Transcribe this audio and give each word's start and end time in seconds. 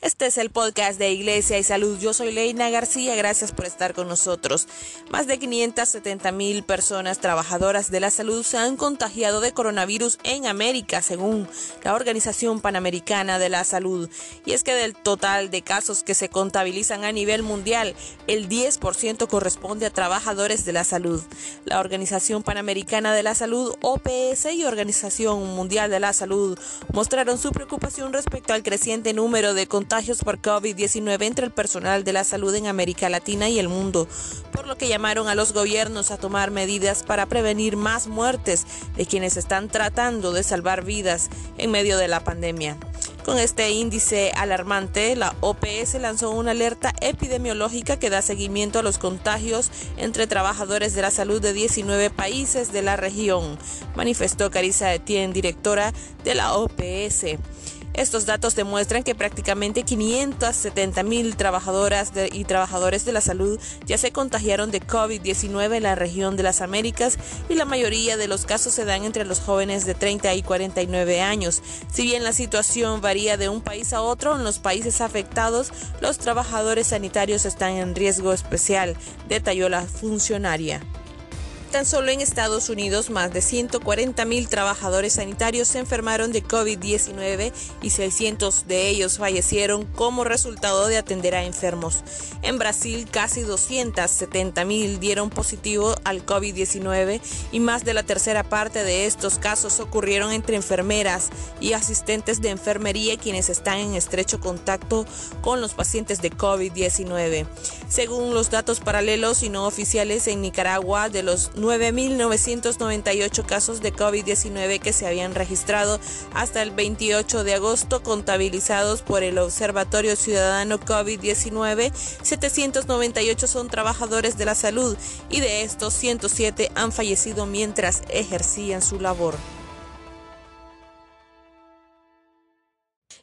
Este 0.00 0.26
es 0.26 0.38
el 0.38 0.50
podcast 0.50 0.96
de 0.96 1.10
Iglesia 1.10 1.58
y 1.58 1.64
Salud. 1.64 1.98
Yo 1.98 2.14
soy 2.14 2.30
Leina 2.30 2.70
García. 2.70 3.16
Gracias 3.16 3.50
por 3.50 3.64
estar 3.66 3.94
con 3.94 4.06
nosotros. 4.06 4.68
Más 5.10 5.26
de 5.26 5.40
570 5.40 6.30
mil 6.30 6.62
personas 6.62 7.18
trabajadoras 7.18 7.90
de 7.90 7.98
la 7.98 8.10
salud 8.10 8.44
se 8.44 8.58
han 8.58 8.76
contagiado 8.76 9.40
de 9.40 9.52
coronavirus 9.52 10.20
en 10.22 10.46
América, 10.46 11.02
según 11.02 11.48
la 11.82 11.94
Organización 11.94 12.60
Panamericana 12.60 13.40
de 13.40 13.48
la 13.48 13.64
Salud. 13.64 14.08
Y 14.46 14.52
es 14.52 14.62
que 14.62 14.72
del 14.72 14.94
total 14.94 15.50
de 15.50 15.62
casos 15.62 16.04
que 16.04 16.14
se 16.14 16.28
contabilizan 16.28 17.02
a 17.02 17.10
nivel 17.10 17.42
mundial, 17.42 17.96
el 18.28 18.48
10% 18.48 19.26
corresponde 19.26 19.86
a 19.86 19.90
trabajadores 19.90 20.64
de 20.64 20.74
la 20.74 20.84
salud. 20.84 21.20
La 21.64 21.80
Organización 21.80 22.44
Panamericana 22.44 23.14
de 23.14 23.24
la 23.24 23.34
Salud, 23.34 23.74
OPS 23.82 24.46
y 24.54 24.64
Organización 24.64 25.56
Mundial 25.56 25.90
de 25.90 25.98
la 25.98 26.12
Salud 26.12 26.56
mostraron 26.92 27.36
su 27.36 27.50
preocupación 27.50 28.12
respecto 28.12 28.52
al 28.52 28.62
creciente 28.62 29.12
número 29.12 29.54
de 29.54 29.66
contagios 29.66 29.87
contagios 29.88 30.18
por 30.18 30.38
COVID-19 30.42 31.22
entre 31.22 31.46
el 31.46 31.50
personal 31.50 32.04
de 32.04 32.12
la 32.12 32.22
salud 32.22 32.54
en 32.54 32.66
América 32.66 33.08
Latina 33.08 33.48
y 33.48 33.58
el 33.58 33.70
mundo, 33.70 34.06
por 34.52 34.66
lo 34.66 34.76
que 34.76 34.86
llamaron 34.86 35.28
a 35.28 35.34
los 35.34 35.54
gobiernos 35.54 36.10
a 36.10 36.18
tomar 36.18 36.50
medidas 36.50 37.02
para 37.02 37.24
prevenir 37.24 37.78
más 37.78 38.06
muertes 38.06 38.66
de 38.98 39.06
quienes 39.06 39.38
están 39.38 39.70
tratando 39.70 40.34
de 40.34 40.42
salvar 40.42 40.84
vidas 40.84 41.30
en 41.56 41.70
medio 41.70 41.96
de 41.96 42.06
la 42.06 42.22
pandemia. 42.22 42.76
Con 43.24 43.38
este 43.38 43.70
índice 43.70 44.30
alarmante, 44.36 45.16
la 45.16 45.34
OPS 45.40 45.94
lanzó 46.00 46.32
una 46.32 46.50
alerta 46.50 46.92
epidemiológica 47.00 47.98
que 47.98 48.10
da 48.10 48.20
seguimiento 48.20 48.80
a 48.80 48.82
los 48.82 48.98
contagios 48.98 49.70
entre 49.96 50.26
trabajadores 50.26 50.94
de 50.94 51.00
la 51.00 51.10
salud 51.10 51.40
de 51.40 51.54
19 51.54 52.10
países 52.10 52.72
de 52.72 52.82
la 52.82 52.96
región, 52.96 53.58
manifestó 53.96 54.50
Carissa 54.50 54.92
Etienne, 54.92 55.32
directora 55.32 55.94
de 56.24 56.34
la 56.34 56.52
OPS. 56.54 57.38
Estos 57.98 58.26
datos 58.26 58.54
demuestran 58.54 59.02
que 59.02 59.16
prácticamente 59.16 59.82
570 59.82 61.02
mil 61.02 61.34
trabajadoras 61.34 62.12
y 62.30 62.44
trabajadores 62.44 63.04
de 63.04 63.10
la 63.10 63.20
salud 63.20 63.58
ya 63.86 63.98
se 63.98 64.12
contagiaron 64.12 64.70
de 64.70 64.80
COVID-19 64.80 65.78
en 65.78 65.82
la 65.82 65.96
región 65.96 66.36
de 66.36 66.44
las 66.44 66.60
Américas 66.60 67.18
y 67.48 67.56
la 67.56 67.64
mayoría 67.64 68.16
de 68.16 68.28
los 68.28 68.46
casos 68.46 68.72
se 68.72 68.84
dan 68.84 69.02
entre 69.02 69.24
los 69.24 69.40
jóvenes 69.40 69.84
de 69.84 69.94
30 69.94 70.32
y 70.34 70.42
49 70.42 71.20
años. 71.22 71.60
Si 71.92 72.04
bien 72.04 72.22
la 72.22 72.32
situación 72.32 73.00
varía 73.00 73.36
de 73.36 73.48
un 73.48 73.62
país 73.62 73.92
a 73.92 74.00
otro, 74.00 74.36
en 74.36 74.44
los 74.44 74.60
países 74.60 75.00
afectados 75.00 75.72
los 76.00 76.18
trabajadores 76.18 76.86
sanitarios 76.86 77.46
están 77.46 77.72
en 77.72 77.96
riesgo 77.96 78.32
especial, 78.32 78.96
detalló 79.28 79.68
la 79.68 79.82
funcionaria. 79.82 80.80
Tan 81.70 81.84
solo 81.84 82.10
en 82.10 82.22
Estados 82.22 82.70
Unidos, 82.70 83.10
más 83.10 83.30
de 83.34 83.42
140 83.42 84.24
mil 84.24 84.48
trabajadores 84.48 85.14
sanitarios 85.14 85.68
se 85.68 85.78
enfermaron 85.78 86.32
de 86.32 86.42
COVID-19 86.42 87.52
y 87.82 87.90
600 87.90 88.66
de 88.66 88.88
ellos 88.88 89.18
fallecieron 89.18 89.84
como 89.84 90.24
resultado 90.24 90.86
de 90.88 90.96
atender 90.96 91.34
a 91.34 91.44
enfermos. 91.44 92.02
En 92.40 92.58
Brasil, 92.58 93.06
casi 93.10 93.42
270 93.42 94.64
mil 94.64 94.98
dieron 94.98 95.28
positivo 95.28 95.94
al 96.04 96.24
COVID-19 96.24 97.20
y 97.52 97.60
más 97.60 97.84
de 97.84 97.92
la 97.92 98.02
tercera 98.02 98.44
parte 98.44 98.82
de 98.82 99.04
estos 99.04 99.38
casos 99.38 99.78
ocurrieron 99.78 100.32
entre 100.32 100.56
enfermeras 100.56 101.28
y 101.60 101.74
asistentes 101.74 102.40
de 102.40 102.48
enfermería 102.48 103.18
quienes 103.18 103.50
están 103.50 103.78
en 103.78 103.94
estrecho 103.94 104.40
contacto 104.40 105.04
con 105.42 105.60
los 105.60 105.74
pacientes 105.74 106.22
de 106.22 106.30
COVID-19. 106.30 107.46
Según 107.88 108.34
los 108.34 108.50
datos 108.50 108.80
paralelos 108.80 109.42
y 109.42 109.48
no 109.48 109.66
oficiales 109.66 110.28
en 110.28 110.42
Nicaragua, 110.42 111.08
de 111.08 111.22
los 111.22 111.52
9.998 111.52 113.46
casos 113.46 113.80
de 113.80 113.94
COVID-19 113.94 114.78
que 114.78 114.92
se 114.92 115.06
habían 115.06 115.34
registrado 115.34 115.98
hasta 116.34 116.62
el 116.62 116.70
28 116.70 117.44
de 117.44 117.54
agosto, 117.54 118.02
contabilizados 118.02 119.00
por 119.00 119.22
el 119.22 119.38
Observatorio 119.38 120.16
Ciudadano 120.16 120.78
COVID-19. 120.78 121.90
798 121.94 123.46
son 123.46 123.68
trabajadores 123.68 124.36
de 124.36 124.44
la 124.44 124.54
salud 124.54 124.94
y 125.30 125.40
de 125.40 125.62
estos 125.62 125.94
107 125.94 126.70
han 126.74 126.92
fallecido 126.92 127.46
mientras 127.46 128.02
ejercían 128.10 128.82
su 128.82 129.00
labor. 129.00 129.34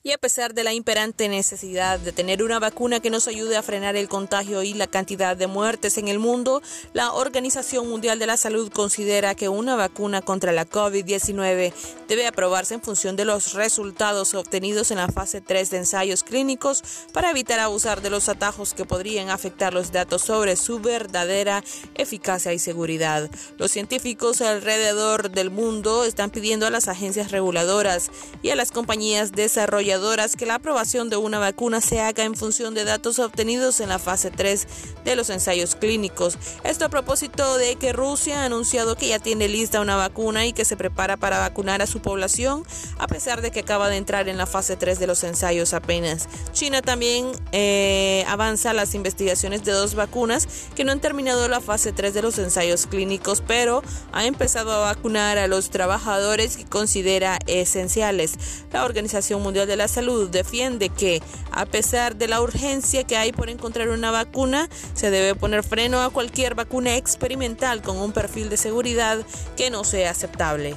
Y 0.07 0.13
a 0.13 0.19
pesar 0.19 0.55
de 0.55 0.63
la 0.63 0.73
imperante 0.73 1.29
necesidad 1.29 1.99
de 1.99 2.13
tener 2.13 2.45
una 2.45 2.61
vacuna 2.61 3.01
que 3.01 3.11
nos 3.11 3.27
ayude 3.27 3.57
a 3.57 3.63
frenar 3.65 3.97
el 3.97 4.09
contagio 4.09 4.63
y 4.63 4.73
la 4.73 4.87
cantidad 4.87 5.37
de 5.37 5.49
muertes 5.49 5.99
en 5.99 6.07
el 6.07 6.21
mundo, 6.21 6.63
la 6.93 7.13
Organización 7.13 7.89
Mundial 7.89 8.21
de 8.21 8.29
la 8.29 8.37
Salud 8.37 8.71
considera 8.71 9.35
que 9.35 9.49
una 9.49 9.75
vacuna 9.75 10.23
contra 10.23 10.53
la 10.53 10.65
COVID-19 10.65 11.73
debe 12.07 12.27
aprobarse 12.29 12.75
en 12.75 12.83
función 12.83 13.17
de 13.17 13.25
los 13.25 13.55
resultados 13.55 14.35
obtenidos 14.35 14.93
en 14.93 14.99
la 14.99 15.09
fase 15.09 15.41
3 15.41 15.71
de 15.71 15.79
ensayos 15.79 16.23
clínicos 16.23 16.85
para 17.13 17.33
evitar 17.33 17.59
abusar 17.59 18.01
de 18.01 18.11
los 18.11 18.29
atajos 18.29 18.75
que 18.75 18.85
podrían 18.85 19.29
afectar 19.31 19.75
los 19.75 19.91
datos 19.91 20.23
sobre 20.23 20.55
su 20.55 20.79
verdadera 20.79 21.65
eficacia 21.97 22.53
y 22.53 22.61
seguridad. 22.61 23.29
Los 23.59 23.73
científicos 23.73 24.41
alrededor 24.41 25.33
del 25.33 25.51
mundo 25.51 26.05
están 26.05 26.31
pidiendo 26.31 26.65
a 26.65 26.71
las 26.71 26.87
agencias 26.87 27.33
reguladoras 27.33 28.13
y 28.41 28.51
a 28.51 28.55
las 28.55 28.71
compañías 28.71 29.33
desarrolladoras 29.33 29.96
que 30.37 30.47
la 30.47 30.57
aprobación 30.57 31.09
de 31.09 31.17
una 31.17 31.39
vacuna 31.39 31.81
se 31.81 32.01
haga 32.01 32.25
en 32.25 32.35
función 32.35 32.75
de 32.75 32.85
datos 32.85 33.19
obtenidos 33.19 33.81
en 33.81 33.89
la 33.89 33.99
fase 33.99 34.31
3 34.31 34.67
de 35.05 35.17
los 35.17 35.31
ensayos 35.31 35.75
clínicos. 35.75 36.39
Esto 36.65 36.85
a 36.85 36.89
propósito 36.91 37.57
de 37.57 37.77
que 37.77 37.93
Rusia 37.95 38.43
ha 38.43 38.45
anunciado 38.45 38.97
que 38.97 39.09
ya 39.09 39.19
tiene 39.19 39.49
lista 39.49 39.81
una 39.81 39.97
vacuna 39.97 40.45
y 40.45 40.53
que 40.53 40.67
se 40.67 40.77
prepara 40.77 41.17
para 41.17 41.39
vacunar 41.39 41.81
a 41.81 41.87
su 41.87 42.01
población, 42.01 42.65
a 42.99 43.07
pesar 43.07 43.41
de 43.41 43.51
que 43.51 43.61
acaba 43.61 43.89
de 43.89 43.97
entrar 43.97 44.29
en 44.29 44.37
la 44.37 44.47
fase 44.47 44.77
3 44.77 44.99
de 44.99 45.07
los 45.07 45.25
ensayos 45.25 45.73
apenas. 45.73 46.29
China 46.53 46.83
también 46.83 47.33
eh, 47.53 48.25
avanza 48.29 48.75
las 48.75 48.95
investigaciones 48.95 49.65
de 49.65 49.73
dos 49.73 49.95
vacunas 49.95 50.47
que 50.75 50.85
no 50.85 50.93
han 50.93 51.01
terminado 51.01 51.49
la 51.49 51.61
fase 51.61 51.93
3 51.93 52.13
de 52.13 52.23
los 52.23 52.39
ensayos 52.39 52.87
clínicos, 52.87 53.43
pero 53.47 53.83
ha 54.13 54.27
empezado 54.27 54.73
a 54.73 54.93
vacunar 54.93 55.39
a 55.39 55.47
los 55.47 55.71
trabajadores 55.71 56.57
que 56.59 56.67
considera 56.67 57.39
esenciales. 57.47 58.35
La 58.73 58.85
Organización 58.85 59.43
Mundial 59.43 59.67
de 59.67 59.86
la 59.87 59.93
Salud 59.93 60.29
defiende 60.29 60.89
que, 60.89 61.23
a 61.53 61.65
pesar 61.65 62.17
de 62.17 62.27
la 62.27 62.43
urgencia 62.43 63.05
que 63.05 63.17
hay 63.17 63.31
por 63.31 63.49
encontrar 63.49 63.89
una 63.91 64.11
vacuna, 64.11 64.69
se 64.95 65.13
debe 65.13 65.37
poner 65.37 65.63
freno 65.63 66.03
a 66.03 66.11
cualquier 66.11 66.57
vacuna 66.57 66.97
experimental 66.97 67.83
con 67.83 67.97
un 67.97 68.11
perfil 68.11 68.49
de 68.51 68.57
seguridad 68.57 69.25
que 69.57 69.71
no 69.71 69.85
sea 69.85 70.11
aceptable. 70.11 70.75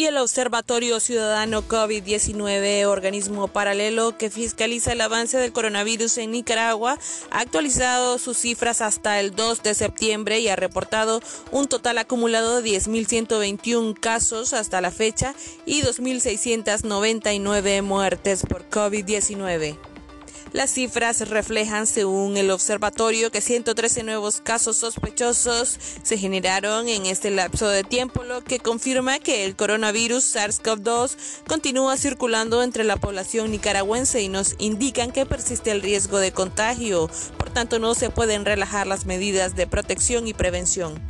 Y 0.00 0.06
el 0.06 0.16
Observatorio 0.16 0.98
Ciudadano 0.98 1.68
COVID-19, 1.68 2.86
organismo 2.86 3.48
paralelo 3.48 4.16
que 4.16 4.30
fiscaliza 4.30 4.92
el 4.92 5.02
avance 5.02 5.36
del 5.36 5.52
coronavirus 5.52 6.16
en 6.16 6.30
Nicaragua, 6.30 6.98
ha 7.30 7.40
actualizado 7.40 8.16
sus 8.16 8.38
cifras 8.38 8.80
hasta 8.80 9.20
el 9.20 9.36
2 9.36 9.62
de 9.62 9.74
septiembre 9.74 10.40
y 10.40 10.48
ha 10.48 10.56
reportado 10.56 11.20
un 11.52 11.66
total 11.66 11.98
acumulado 11.98 12.62
de 12.62 12.70
10.121 12.70 13.92
casos 13.92 14.54
hasta 14.54 14.80
la 14.80 14.90
fecha 14.90 15.34
y 15.66 15.82
2.699 15.82 17.82
muertes 17.82 18.46
por 18.48 18.66
COVID-19. 18.70 19.89
Las 20.52 20.72
cifras 20.72 21.28
reflejan, 21.28 21.86
según 21.86 22.36
el 22.36 22.50
observatorio, 22.50 23.30
que 23.30 23.40
113 23.40 24.02
nuevos 24.02 24.40
casos 24.40 24.78
sospechosos 24.78 25.78
se 26.02 26.18
generaron 26.18 26.88
en 26.88 27.06
este 27.06 27.30
lapso 27.30 27.68
de 27.68 27.84
tiempo, 27.84 28.24
lo 28.24 28.42
que 28.42 28.58
confirma 28.58 29.20
que 29.20 29.44
el 29.44 29.54
coronavirus 29.54 30.34
SARS-CoV-2 30.34 31.16
continúa 31.46 31.96
circulando 31.96 32.64
entre 32.64 32.82
la 32.82 32.96
población 32.96 33.52
nicaragüense 33.52 34.22
y 34.22 34.28
nos 34.28 34.56
indican 34.58 35.12
que 35.12 35.24
persiste 35.24 35.70
el 35.70 35.82
riesgo 35.82 36.18
de 36.18 36.32
contagio. 36.32 37.08
Por 37.38 37.50
tanto, 37.50 37.78
no 37.78 37.94
se 37.94 38.10
pueden 38.10 38.44
relajar 38.44 38.88
las 38.88 39.06
medidas 39.06 39.54
de 39.54 39.68
protección 39.68 40.26
y 40.26 40.34
prevención. 40.34 41.00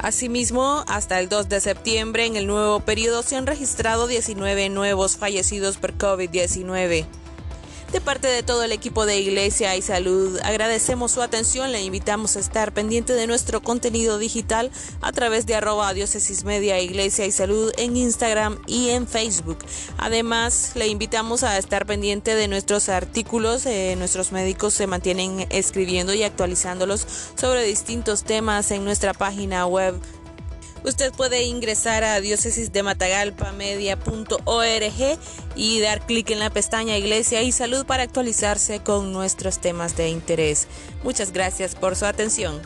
Asimismo, 0.00 0.84
hasta 0.86 1.18
el 1.18 1.30
2 1.30 1.48
de 1.48 1.62
septiembre, 1.62 2.26
en 2.26 2.36
el 2.36 2.46
nuevo 2.46 2.80
periodo, 2.80 3.22
se 3.22 3.36
han 3.36 3.46
registrado 3.46 4.06
19 4.06 4.68
nuevos 4.68 5.16
fallecidos 5.16 5.78
por 5.78 5.96
COVID-19. 5.96 7.06
De 7.92 8.00
parte 8.00 8.26
de 8.26 8.42
todo 8.42 8.62
el 8.62 8.72
equipo 8.72 9.04
de 9.04 9.20
Iglesia 9.20 9.76
y 9.76 9.82
Salud, 9.82 10.40
agradecemos 10.44 11.12
su 11.12 11.20
atención. 11.20 11.72
Le 11.72 11.82
invitamos 11.82 12.36
a 12.36 12.40
estar 12.40 12.72
pendiente 12.72 13.12
de 13.12 13.26
nuestro 13.26 13.60
contenido 13.60 14.16
digital 14.16 14.70
a 15.02 15.12
través 15.12 15.44
de 15.44 15.56
arroba 15.56 15.92
diócesis 15.92 16.44
media 16.44 16.80
Iglesia 16.80 17.26
y 17.26 17.32
Salud 17.32 17.70
en 17.76 17.98
Instagram 17.98 18.58
y 18.66 18.88
en 18.88 19.06
Facebook. 19.06 19.58
Además, 19.98 20.72
le 20.74 20.86
invitamos 20.86 21.42
a 21.42 21.58
estar 21.58 21.84
pendiente 21.84 22.34
de 22.34 22.48
nuestros 22.48 22.88
artículos. 22.88 23.66
Eh, 23.66 23.94
nuestros 23.98 24.32
médicos 24.32 24.72
se 24.72 24.86
mantienen 24.86 25.46
escribiendo 25.50 26.14
y 26.14 26.22
actualizándolos 26.22 27.06
sobre 27.38 27.62
distintos 27.62 28.24
temas 28.24 28.70
en 28.70 28.86
nuestra 28.86 29.12
página 29.12 29.66
web 29.66 29.94
Usted 30.84 31.12
puede 31.12 31.44
ingresar 31.44 32.04
a 32.04 32.20
diócesisdematagalpamedia.org 32.20 35.18
y 35.54 35.80
dar 35.80 36.06
clic 36.06 36.30
en 36.30 36.38
la 36.38 36.48
pestaña 36.50 36.96
Iglesia 36.96 37.42
y 37.42 37.52
Salud 37.52 37.84
para 37.86 38.02
actualizarse 38.02 38.80
con 38.80 39.12
nuestros 39.12 39.60
temas 39.60 39.96
de 39.96 40.08
interés. 40.08 40.66
Muchas 41.04 41.32
gracias 41.32 41.74
por 41.74 41.96
su 41.96 42.06
atención. 42.06 42.60